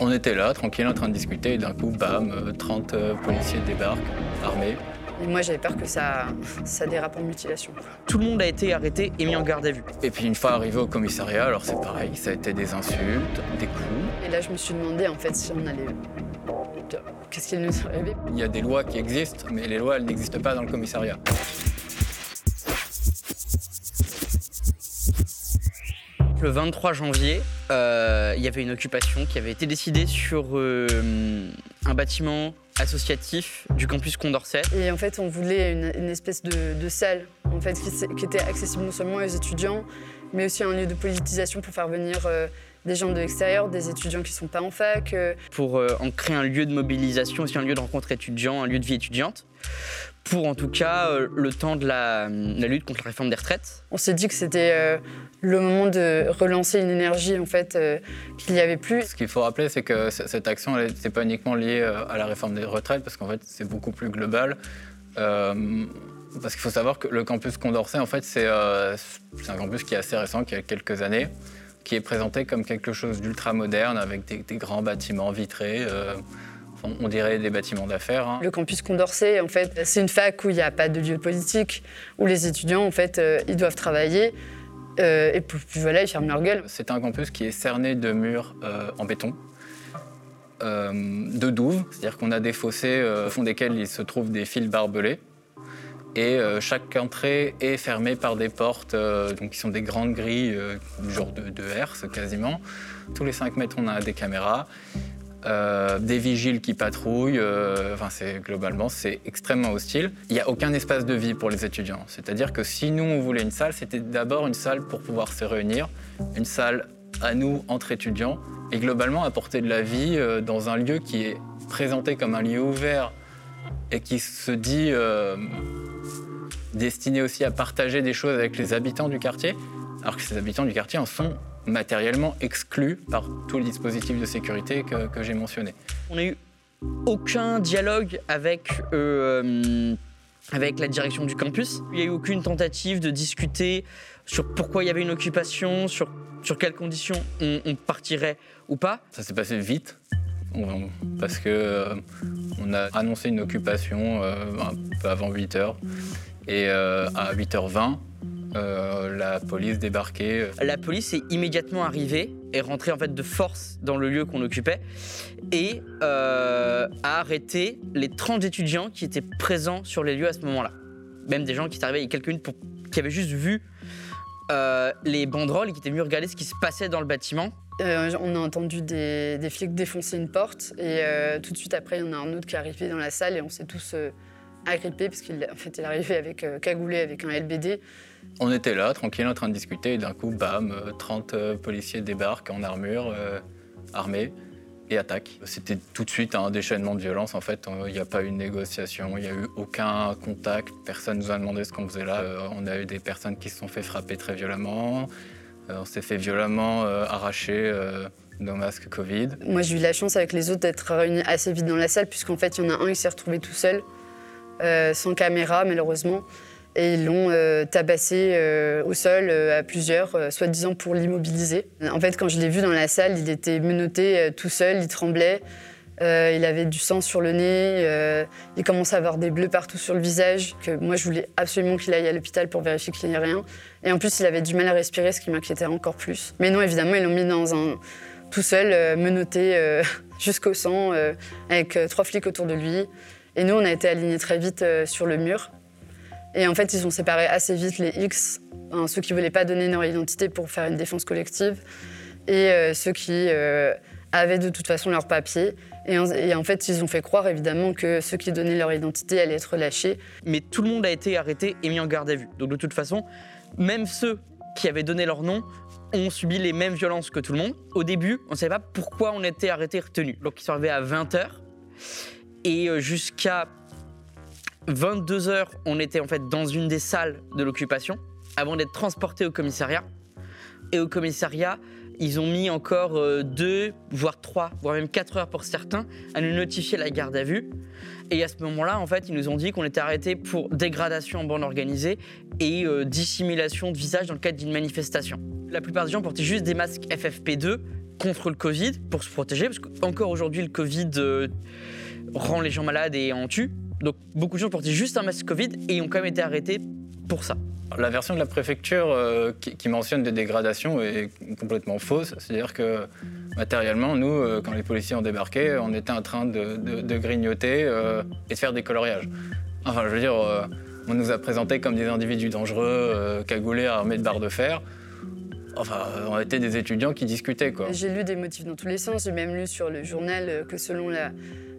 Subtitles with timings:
[0.00, 3.58] On était là, tranquille, en train de discuter, et d'un coup, bam, 30 euh, policiers
[3.66, 3.98] débarquent,
[4.44, 4.76] armés.
[5.20, 6.26] Et moi, j'avais peur que ça,
[6.64, 7.72] ça dérape en mutilation.
[8.06, 9.82] Tout le monde a été arrêté et mis en garde à vue.
[10.04, 13.42] Et puis une fois arrivé au commissariat, alors c'est pareil, ça a été des insultes,
[13.58, 14.24] des coups.
[14.24, 15.86] Et là, je me suis demandé, en fait, si on allait...
[17.30, 18.14] Qu'est-ce qu'il nous est arrivé?
[18.30, 20.70] Il y a des lois qui existent, mais les lois, elles n'existent pas dans le
[20.70, 21.16] commissariat.
[26.40, 27.42] Le 23 janvier,
[27.72, 31.50] euh, il y avait une occupation qui avait été décidée sur euh,
[31.84, 34.62] un bâtiment associatif du campus Condorcet.
[34.76, 37.76] Et en fait, on voulait une, espèce de, salle en fait,
[38.16, 39.84] qui était accessible non seulement aux étudiants,
[40.32, 42.46] mais aussi un lieu de politisation pour faire venir euh,
[42.84, 45.12] des gens de l'extérieur, des étudiants qui ne sont pas en fac.
[45.12, 45.34] euh.
[45.50, 48.66] pour euh, en créer un lieu de mobilisation, aussi un lieu de rencontre étudiant, un
[48.66, 49.46] lieu de vie étudiante,
[50.24, 53.36] pour en tout cas euh, le temps de la, la lutte contre la réforme des
[53.36, 53.84] retraites.
[53.90, 54.98] On s'est dit que c'était euh,
[55.40, 57.98] le moment de relancer une énergie en fait euh,
[58.38, 59.02] qu'il n'y avait plus.
[59.02, 62.54] Ce qu'il faut rappeler, c'est que cette action, n'est pas uniquement liée à la réforme
[62.54, 64.56] des retraites, parce qu'en fait, c'est beaucoup plus global.
[65.16, 65.84] Euh,
[66.42, 69.82] parce qu'il faut savoir que le campus Condorcet, en fait, c'est euh, c'est un campus
[69.82, 71.28] qui est assez récent, qui a quelques années,
[71.88, 75.78] qui est présenté comme quelque chose d'ultra moderne, avec des, des grands bâtiments vitrés.
[75.80, 76.14] euh,
[77.00, 78.28] on dirait des bâtiments d'affaires.
[78.28, 78.40] hein.
[78.42, 81.18] Le campus Condorcet, en fait, c'est une fac où il n'y a pas de lieu
[81.18, 81.82] politique,
[82.18, 84.34] où les étudiants, en fait, euh, ils doivent travailler.
[85.00, 86.62] euh, et puis, puis voilà, ils ferment leur gueule.
[86.66, 89.34] C'est un campus qui est cerné de murs euh, en béton,
[90.60, 94.68] de douves, c'est-à-dire qu'on a des fossés au fond desquels il se trouve des fils
[94.68, 95.20] barbelés.
[96.18, 100.52] Et euh, chaque entrée est fermée par des portes euh, qui sont des grandes grilles
[100.52, 101.62] euh, du genre de, de
[102.12, 102.60] quasiment.
[103.14, 104.66] Tous les 5 mètres, on a des caméras,
[105.44, 107.40] des vigiles qui patrouillent.
[107.94, 110.10] enfin, c'est globalement, c'est extrêmement hostile.
[110.28, 112.02] Il n'y a aucun espace de vie pour les étudiants.
[112.08, 115.44] C'est-à-dire que si nous, on voulait une salle, c'était d'abord une salle pour pouvoir se
[115.44, 115.88] réunir,
[116.36, 116.88] une salle
[117.22, 118.40] à nous entre étudiants,
[118.72, 121.36] et globalement apporter de la vie dans un lieu qui est
[121.68, 123.12] présenté comme un lieu ouvert
[123.90, 125.36] et qui se dit euh,
[126.74, 129.56] destiné aussi à partager des choses avec les habitants du quartier,
[130.02, 134.26] alors que ces habitants du quartier en sont matériellement exclus par tous les dispositifs de
[134.26, 135.74] sécurité que, que j'ai mentionnés.
[136.10, 136.36] On n'a eu
[137.06, 139.94] aucun dialogue avec, euh,
[140.52, 141.80] avec la direction du campus.
[141.92, 143.84] Il n'y a eu aucune tentative de discuter
[144.24, 146.10] sur pourquoi il y avait une occupation, sur,
[146.42, 148.38] sur quelles conditions on, on partirait
[148.68, 149.00] ou pas.
[149.10, 149.98] Ça s'est passé vite.
[151.18, 151.94] Parce que euh,
[152.60, 155.74] on a annoncé une occupation euh, un peu avant 8 h
[156.48, 157.98] Et euh, à 8h20,
[158.56, 160.50] euh, la police débarquait.
[160.62, 164.42] La police est immédiatement arrivée et rentrée en fait de force dans le lieu qu'on
[164.42, 164.80] occupait
[165.52, 170.72] et a arrêté les 30 étudiants qui étaient présents sur les lieux à ce moment-là.
[171.28, 172.54] Même des gens qui étaient arrivés il y a quelques minutes pour,
[172.90, 173.62] qui avaient juste vu
[175.04, 177.52] les banderoles et qui étaient venus regarder ce qui se passait dans le bâtiment.
[177.80, 181.98] Euh, on a entendu des, flics défoncer une porte et euh, tout de suite après,
[181.98, 183.66] il y en a un autre qui est arrivé dans la salle et on s'est
[183.66, 184.10] tous euh,
[184.66, 187.80] agrippés parce qu'il en est arrivé avec cagoulé avec un LBD.
[188.40, 191.56] On était là, tranquille, en train de discuter, et d'un coup, bam, euh, 30 euh,
[191.56, 193.14] policiers débarquent en armure,
[193.92, 194.32] armés,
[194.90, 195.40] et attaquent.
[195.44, 197.34] C'était tout de suite un déchaînement de violence.
[197.34, 200.72] En fait, il n'y a pas eu de négociation, il n'y a eu aucun contact,
[200.86, 202.22] personne nous a demandé ce qu'on faisait là.
[202.56, 205.08] On a eu des personnes qui se sont fait frapper très violemment,
[205.68, 208.08] on s'est fait violemment euh, arracher euh,
[208.40, 209.28] nos masques Covid.
[209.46, 212.06] Moi, j'ai eu la chance avec les autres d'être réunis assez vite dans la salle
[212.06, 213.82] puisqu'en fait, il y en a un qui s'est retrouvé tout seul,
[214.62, 216.22] euh, sans caméra malheureusement.
[216.76, 221.66] Et ils l'ont euh, tabassé euh, au sol euh, à plusieurs, euh, soi-disant pour l'immobiliser.
[221.90, 224.76] En fait, quand je l'ai vu dans la salle, il était menotté euh, tout seul,
[224.82, 225.40] il tremblait.
[226.00, 227.42] Euh, il avait du sang sur le nez,
[227.84, 228.24] euh,
[228.56, 230.54] il commençait à avoir des bleus partout sur le visage.
[230.62, 233.44] Que moi, je voulais absolument qu'il aille à l'hôpital pour vérifier qu'il n'y ait rien.
[233.82, 236.34] Et en plus, il avait du mal à respirer, ce qui m'inquiétait encore plus.
[236.38, 237.76] Mais non, évidemment, ils l'ont mis dans un
[238.30, 239.82] tout seul, euh, menotté
[240.20, 240.92] jusqu'au sang,
[241.48, 242.86] avec trois flics autour de lui.
[243.36, 245.50] Et nous, on a été alignés très vite sur le mur.
[246.34, 249.30] Et en fait, ils ont séparé assez vite les X, hein, ceux qui ne voulaient
[249.30, 251.56] pas donner leur identité pour faire une défense collective,
[252.26, 253.28] et ceux qui
[254.12, 255.54] avaient de toute façon leurs papiers.
[255.88, 259.34] Et en, fait, ils ont fait croire évidemment que ceux qui donnaient leur identité allaient
[259.34, 259.98] être lâchés.
[260.26, 262.28] Mais tout le monde a été arrêté et mis en garde à vue.
[262.38, 263.04] Donc de toute façon,
[263.56, 264.18] même ceux
[264.54, 265.42] qui avaient donné leur nom
[265.94, 267.54] ont subi les mêmes violences que tout le monde.
[267.74, 270.18] Au début, on ne savait pas pourquoi on était arrêtés et retenus.
[270.20, 271.28] Donc ils sont arrivés à 20h
[272.44, 273.48] et euh, jusqu'à
[274.66, 277.98] 22h, on était en fait dans une des salles de l'occupation
[278.36, 279.84] avant d'être transportés au commissariat.
[280.72, 281.58] Et au commissariat,
[282.00, 286.20] ils ont mis encore euh, deux, voire trois, voire même quatre heures pour certains, à
[286.20, 287.50] nous notifier la garde à vue.
[288.10, 291.20] Et à ce moment-là, en fait, ils nous ont dit qu'on était arrêtés pour dégradation
[291.20, 291.98] en bande organisée
[292.40, 295.20] et euh, dissimulation de visage dans le cadre d'une manifestation.
[295.50, 297.58] La plupart des gens portaient juste des masques FFP2
[297.98, 301.28] contre le Covid pour se protéger, parce qu'encore aujourd'hui, le Covid euh,
[302.14, 303.50] rend les gens malades et en tue.
[303.80, 306.60] Donc beaucoup de gens portaient juste un masque Covid et ont quand même été arrêtés
[307.08, 307.36] pour ça.
[307.76, 312.14] La version de la préfecture euh, qui, mentionne des dégradations est complètement fausse.
[312.18, 312.86] C'est-à-dire que
[313.36, 318.02] matériellement, nous, euh, quand les policiers ont débarqué, on était en train de, grignoter euh,
[318.30, 319.08] et de faire des coloriages.
[319.66, 320.14] Enfin, je veux dire,
[320.88, 324.62] on nous a présentés comme des individus dangereux, cagoulés, armés de barres de fer.
[325.56, 327.66] Enfin, on était des étudiants qui discutaient, quoi.
[327.70, 329.04] J'ai lu des motifs dans tous les sens.
[329.04, 330.88] J'ai même lu sur le journal que selon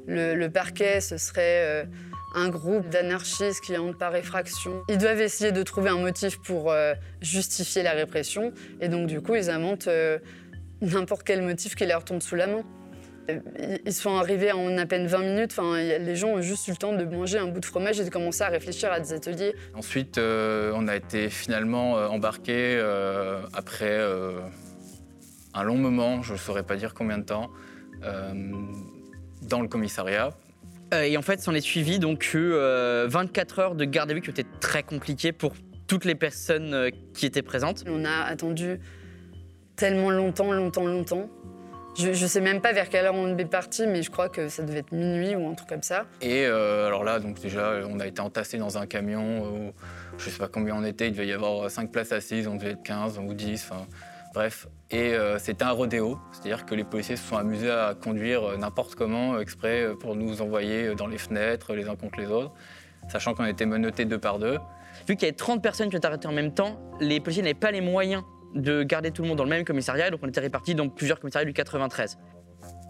[0.08, 1.88] le, parquet, ce serait
[2.36, 4.84] un groupe d'anarchistes qui entrent par effraction.
[4.90, 8.54] Ils doivent essayer de trouver un motif pour euh, justifier la répression.
[8.81, 10.20] Et donc, du coup, ils inventent euh,
[10.81, 12.64] n'importe quel motif qui leur tombe sous la main.
[13.30, 13.40] Euh,
[13.86, 15.52] Ils sont arrivés en à peine 20 minutes.
[15.58, 18.04] Enfin, les gens ont juste eu le temps de manger un bout de fromage et
[18.04, 19.56] de commencer à réfléchir à des ateliers.
[19.74, 22.80] Ensuite, on a été finalement embarqués
[23.54, 24.00] après
[25.54, 27.50] un long moment, je ne saurais pas dire combien de temps,
[29.42, 30.31] dans le commissariat.
[30.94, 34.22] Euh, et en fait, s'en est suivi donc euh, 24 heures de garde à vue
[34.22, 35.54] qui ont été très compliquées pour
[35.88, 37.84] toutes les personnes euh, qui étaient présentes.
[37.88, 38.80] On a attendu
[39.76, 41.30] tellement longtemps, longtemps, longtemps.
[41.98, 44.48] Je, je sais même pas vers quelle heure on est parti, mais je crois que
[44.48, 46.06] ça devait être minuit ou un truc comme ça.
[46.22, 49.74] Et euh, alors là, donc déjà, on a été entassés dans un camion où
[50.18, 52.56] je ne sais pas combien on était, il devait y avoir 5 places assises, on
[52.56, 53.88] devait être 15 ou 10, enfin,
[54.40, 54.70] bref.
[54.90, 58.58] Et euh, c'était un rodéo, c'est-à-dire que les policiers se sont amusés à conduire euh,
[58.58, 62.54] n'importe comment, euh, exprès, pour nous envoyer dans les fenêtres, les uns contre les autres,
[63.10, 64.58] sachant qu'on était menottés deux par deux.
[65.10, 67.44] Vu qu'il y avait 30 personnes qui ont été arrêtées en même temps, les policiers
[67.44, 68.24] n'avaient pas les moyens
[68.56, 71.20] de garder tout le monde dans le même commissariat, donc on était répartis dans plusieurs
[71.20, 72.18] commissariats du 93.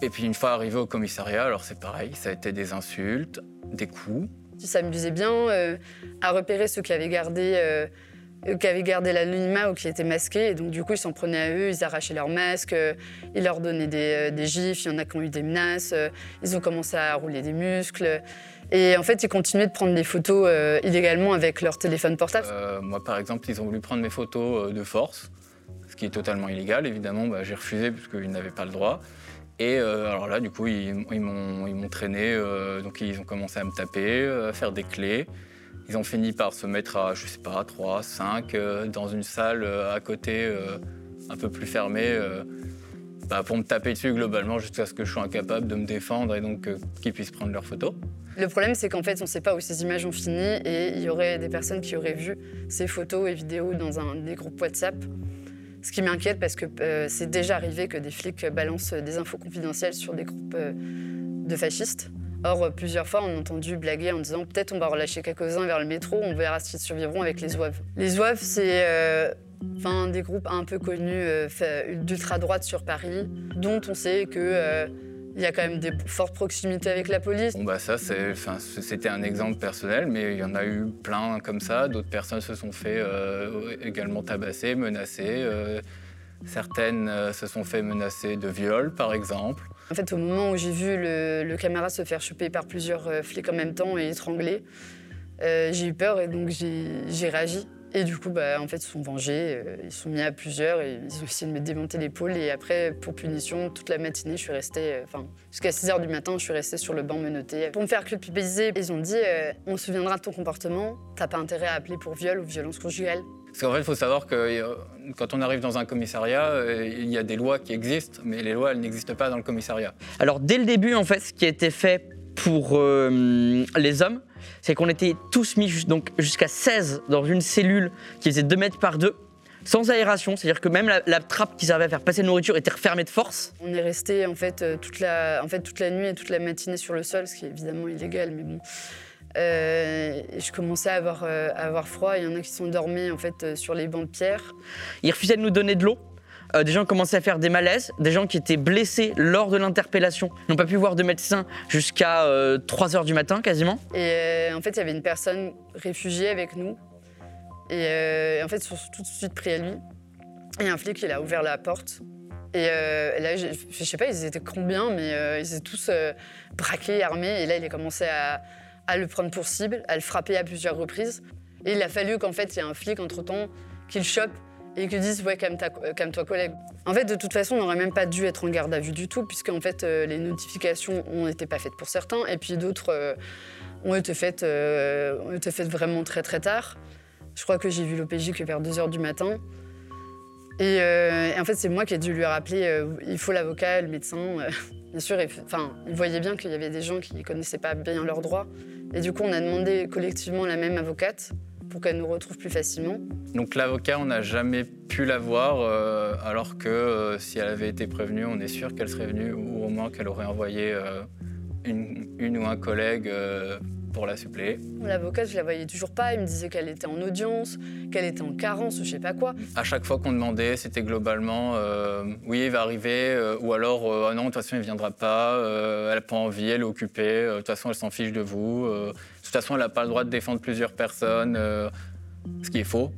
[0.03, 3.39] Et puis une fois arrivé au commissariat, alors c'est pareil, ça a été des insultes,
[3.65, 4.29] des coups.
[4.59, 5.77] Ils s'amusaient bien euh,
[6.21, 7.87] à repérer ceux qui avaient gardé, euh,
[8.59, 10.49] qui avaient gardé l'anonymat ou qui étaient masqués.
[10.49, 12.93] Et donc, du coup, ils s'en prenaient à eux, ils arrachaient leurs masques, euh,
[13.35, 15.43] ils leur donnaient des, euh, des gifs, il y en a qui ont eu des
[15.43, 16.09] menaces, euh,
[16.43, 18.21] ils ont commencé à rouler des muscles.
[18.71, 20.47] Et en fait, ils continuaient de prendre des photos
[20.83, 22.47] illégalement avec leur téléphone portable.
[22.83, 25.31] Moi, par exemple, ils ont voulu prendre mes photos de force,
[25.87, 26.85] ce qui est totalement illégal.
[26.85, 29.01] Évidemment, bah, j'ai refusé puisqu'ils n'avaient pas le droit.
[29.57, 32.37] Et alors là, du coup, ils, m'ont traîné.
[32.83, 35.25] donc, ils ont commencé à me taper, à faire des clés.
[35.89, 39.23] Ils ont fini par se mettre à, je sais pas, 3, 5, euh, dans une
[39.23, 40.77] salle euh, à côté, euh,
[41.31, 42.15] un peu plus fermée,
[43.27, 46.35] bah, pour me taper dessus globalement, jusqu'à ce que je sois incapable de me défendre
[46.35, 46.69] et donc
[47.01, 47.93] qu'ils puissent prendre leurs photos.
[48.37, 50.93] Le problème, c'est qu'en fait, on ne sait pas où ces images ont fini et
[50.95, 52.37] il y aurait des personnes qui auraient vu
[52.67, 54.95] ces photos et vidéos dans un des groupes WhatsApp.
[55.81, 56.65] Ce qui m'inquiète parce que
[57.07, 62.11] c'est déjà arrivé que des flics balancent des infos confidentielles sur des groupes de fascistes.
[62.43, 65.65] Or, euh, plusieurs fois, on a entendu blaguer en disant peut-être on va relâcher quelques-uns
[65.65, 67.79] vers le métro, on verra s'ils survivront avec les zouaves.
[67.97, 69.33] Les zouaves, c'est euh,
[70.11, 71.47] des groupes un peu connus euh,
[71.95, 74.87] d'ultra-droite sur Paris, dont on sait que euh,
[75.35, 77.53] il y a quand même des fortes proximités avec la police.
[77.53, 81.59] Bon, bah ça, c'était un exemple personnel, mais il y en a eu plein comme
[81.59, 81.87] ça.
[81.87, 83.01] D'autres personnes se sont fait
[83.81, 85.45] également tabasser, menacer.
[86.45, 89.67] Certaines euh, se sont fait menacer de viol, par exemple.
[89.91, 93.21] En fait, au moment où j'ai vu le, le se faire choper par plusieurs euh,
[93.21, 94.63] flics en même temps et étrangler,
[95.41, 97.67] euh, j'ai eu peur et donc j'ai réagi.
[97.91, 100.31] Et du coup, bah, en fait, ils se sont vengés, ils se sont mis à
[100.31, 102.37] plusieurs et ils ont essayé de me démonter l'épaule.
[102.37, 106.07] Et après, pour punition, toute la matinée, je suis restée, enfin, jusqu'à 6 h du
[106.07, 107.71] matin, je suis restée sur le banc menottée.
[107.71, 109.17] Pour me faire culpabiliser, ils ont dit
[109.65, 112.77] On se souviendra de ton comportement, t'as pas intérêt à appeler pour viol ou violence
[112.77, 113.23] conjugale.
[113.49, 114.75] Parce qu'en fait, il faut savoir que euh,
[115.17, 118.41] quand on arrive dans un commissariat, euh, il y a des lois qui existent, mais
[118.41, 119.93] les lois, elles n'existent pas dans le commissariat.
[120.19, 124.21] Alors dès le début, en fait, ce qui a été fait pour euh, les hommes,
[124.61, 127.91] c'est qu'on était tous mis donc jusqu'à 16 dans une cellule
[128.21, 129.15] qui faisait 2 mètres par 2,
[129.65, 132.55] sans aération, c'est-à-dire que même la, la trappe qui servait à faire passer la nourriture
[132.55, 133.53] était refermée de force.
[133.61, 136.29] On est resté en fait, euh, toute la, en fait toute la nuit et toute
[136.29, 138.59] la matinée sur le sol, ce qui est évidemment illégal, mais bon.
[139.37, 142.17] Euh, je commençais à avoir, euh, à avoir froid.
[142.17, 144.41] Il y en a qui sont dormis en fait euh, sur les bancs de pierre.
[145.03, 145.97] Ils refusaient de nous donner de l'eau.
[146.65, 150.31] Des gens commençaient à faire des malaises, des gens qui étaient blessés lors de l'interpellation
[150.47, 152.25] n'ont pas pu voir de médecin jusqu'à
[152.67, 153.77] 3 heures du matin quasiment.
[153.93, 156.75] Et en fait, il y avait une personne réfugiée avec nous.
[157.69, 159.73] Et en fait, ils sont tout de suite pris à lui.
[160.59, 162.01] Et un flic, il a ouvert la porte.
[162.53, 165.89] Et euh, là, je, je sais pas, ils étaient combien, mais euh, ils étaient tous
[165.89, 166.13] euh,
[166.55, 167.43] braqués, armés.
[167.43, 168.41] Et là, il a commencé à,
[168.89, 171.21] à le prendre pour cible, à le frapper à plusieurs reprises.
[171.65, 173.47] Et il a fallu qu'en fait, il y ait un flic entre-temps
[173.87, 174.31] qui le chope
[174.75, 176.53] et qui dise Ouais, calme-toi, calme-toi, collègue.
[176.87, 178.91] En fait, de toute façon, on n'aurait même pas dû être en garde à vue
[178.91, 182.57] du tout, puisque en fait, euh, les notifications n'étaient pas faites pour certains, et puis
[182.57, 183.13] d'autres euh,
[183.85, 186.75] ont, été faites, euh, ont été faites vraiment très très tard.
[187.35, 189.37] Je crois que j'ai vu l'OPJ que vers 2h du matin.
[190.59, 193.81] Et, euh, en fait, c'est moi qui ai dû lui rappeler euh, il faut l'avocat,
[193.81, 194.17] le médecin.
[194.17, 194.49] euh,
[194.91, 198.03] bien sûr, il voyait bien qu'il y avait des gens qui ne connaissaient pas bien
[198.03, 198.45] leurs droits.
[198.93, 201.31] Et du coup, on a demandé collectivement la même avocate
[201.69, 202.97] pour qu'elle nous retrouve plus facilement.
[203.35, 207.69] Donc l'avocat, on n'a jamais pu la voir, euh, alors que euh, si elle avait
[207.69, 211.03] été prévenue, on est sûr qu'elle serait venue, ou au moins qu'elle aurait envoyé euh,
[211.65, 213.11] une, ou un collègue
[213.93, 214.59] pour la suppléer.
[214.81, 216.13] L'avocate, je la voyais toujours pas.
[216.13, 217.57] Il me disait qu'elle était en audience,
[217.91, 219.33] qu'elle était en carence ou je sais pas quoi.
[219.55, 223.91] À chaque fois qu'on demandait, c'était globalement euh, oui, il va arriver, euh, ou alors
[223.91, 225.37] euh, Ah non, de toute façon, il viendra pas,
[225.89, 228.67] elle n'a pas envie, elle est occupée, de toute façon, elle s'en fiche de vous,
[228.67, 228.93] de
[229.23, 232.91] toute façon, elle n'a pas le droit de défendre plusieurs personnes, ce qui est faux.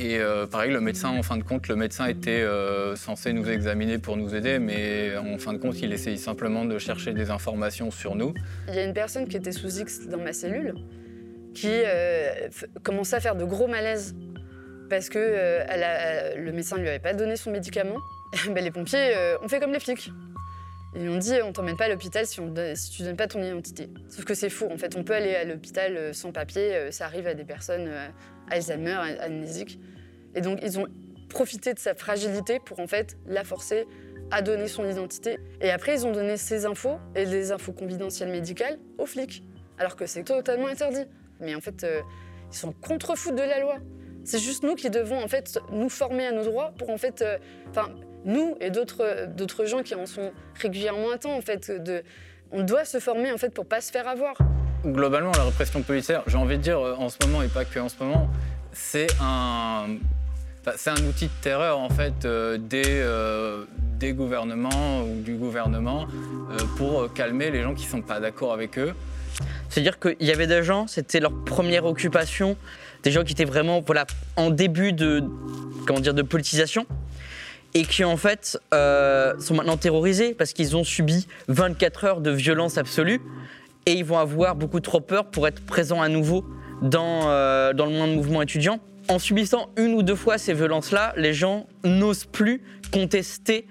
[0.00, 3.50] Et euh, pareil, le médecin, en fin de compte, le médecin était euh, censé nous
[3.50, 7.30] examiner pour nous aider, mais en fin de compte, il essayait simplement de chercher des
[7.30, 8.32] informations sur nous.
[8.68, 10.74] Il y a une personne qui était sous X dans ma cellule
[11.52, 12.48] qui euh,
[12.82, 14.14] commençait à faire de gros malaises
[14.88, 17.98] parce que le médecin ne lui avait pas donné son médicament.
[18.54, 20.10] Ben, les pompiers ont fait comme les flics.
[20.94, 23.26] Ils lui ont dit on t'emmène pas à l'hôpital si, on si tu donnes pas
[23.26, 23.90] ton identité.
[24.08, 24.68] Sauf que c'est faux.
[24.72, 26.90] En fait, on peut aller à l'hôpital sans papier.
[26.90, 27.90] ça arrive à des personnes
[28.50, 29.78] Alzheimer, a- amnésiques.
[30.34, 30.86] Et donc ils ont
[31.28, 33.86] profité de sa fragilité pour en fait la forcer
[34.32, 35.38] à donner son identité.
[35.60, 39.42] Et après, ils ont donné ces infos et des infos confidentielles médicales aux flics,
[39.78, 41.04] alors que c'est totalement interdit.
[41.40, 42.00] Mais en fait, euh,
[42.52, 43.78] ils sont contre-fous de la loi.
[44.22, 47.22] C'est juste nous qui devons en fait nous former à nos droits pour en fait,
[47.22, 47.38] euh,
[47.70, 47.88] enfin
[48.24, 51.70] nous et d'autres d'autres gens qui en sont régulièrement atteints en fait.
[51.70, 52.02] De,
[52.52, 54.36] on doit se former en fait pour pas se faire avoir.
[54.84, 57.78] Globalement, la répression policière, j'ai envie de dire euh, en ce moment et pas que
[57.78, 58.30] en ce moment,
[58.72, 59.86] c'est un,
[61.06, 63.64] outil de terreur en fait euh, des, euh,
[63.98, 66.06] des gouvernements ou du gouvernement
[66.78, 68.94] pour calmer les gens qui sont pas d'accord avec eux.
[69.68, 72.56] C'est-à-dire qu'il y avait des gens, c'était leur première occupation,
[73.02, 74.06] des gens qui étaient vraiment voilà,
[74.36, 75.22] en début de,
[75.86, 76.86] comment dire, de politisation
[77.74, 82.78] et qui en fait sont maintenant terrorisés parce qu'ils ont subi 24 heures de violence
[82.78, 83.20] absolue
[83.86, 86.44] et ils vont avoir beaucoup trop peur pour être présents à nouveau
[86.82, 88.80] dans, euh, dans le moindre mouvement étudiant.
[89.08, 93.66] En subissant une ou deux fois ces violences-là, les gens n'osent plus contester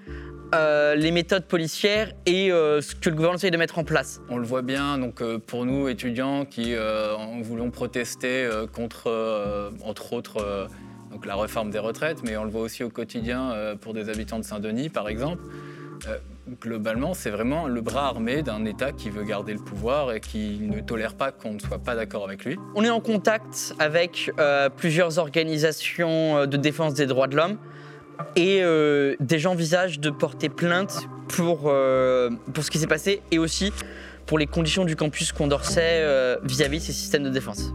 [0.54, 4.20] euh, les méthodes policières et euh, ce que le gouvernement essaye de mettre en place.
[4.28, 6.74] On le voit bien, donc pour nous étudiants qui
[7.42, 10.68] voulons protester contre, entre autres,
[11.10, 14.38] donc la réforme des retraites, mais on le voit aussi au quotidien pour des habitants
[14.38, 15.42] de Saint-Denis, par exemple.
[16.60, 20.58] Globalement, c'est vraiment le bras armé d'un État qui veut garder le pouvoir et qui
[20.60, 22.56] ne tolère pas qu'on ne soit pas d'accord avec lui.
[22.74, 27.58] On est en contact avec euh, plusieurs organisations euh, de défense des droits de l'homme
[28.36, 33.22] et euh, des gens envisagent de porter plainte pour, euh, pour ce qui s'est passé
[33.30, 33.72] et aussi
[34.26, 37.72] pour les conditions du campus Condorcet vis-à-vis de ces systèmes de défense.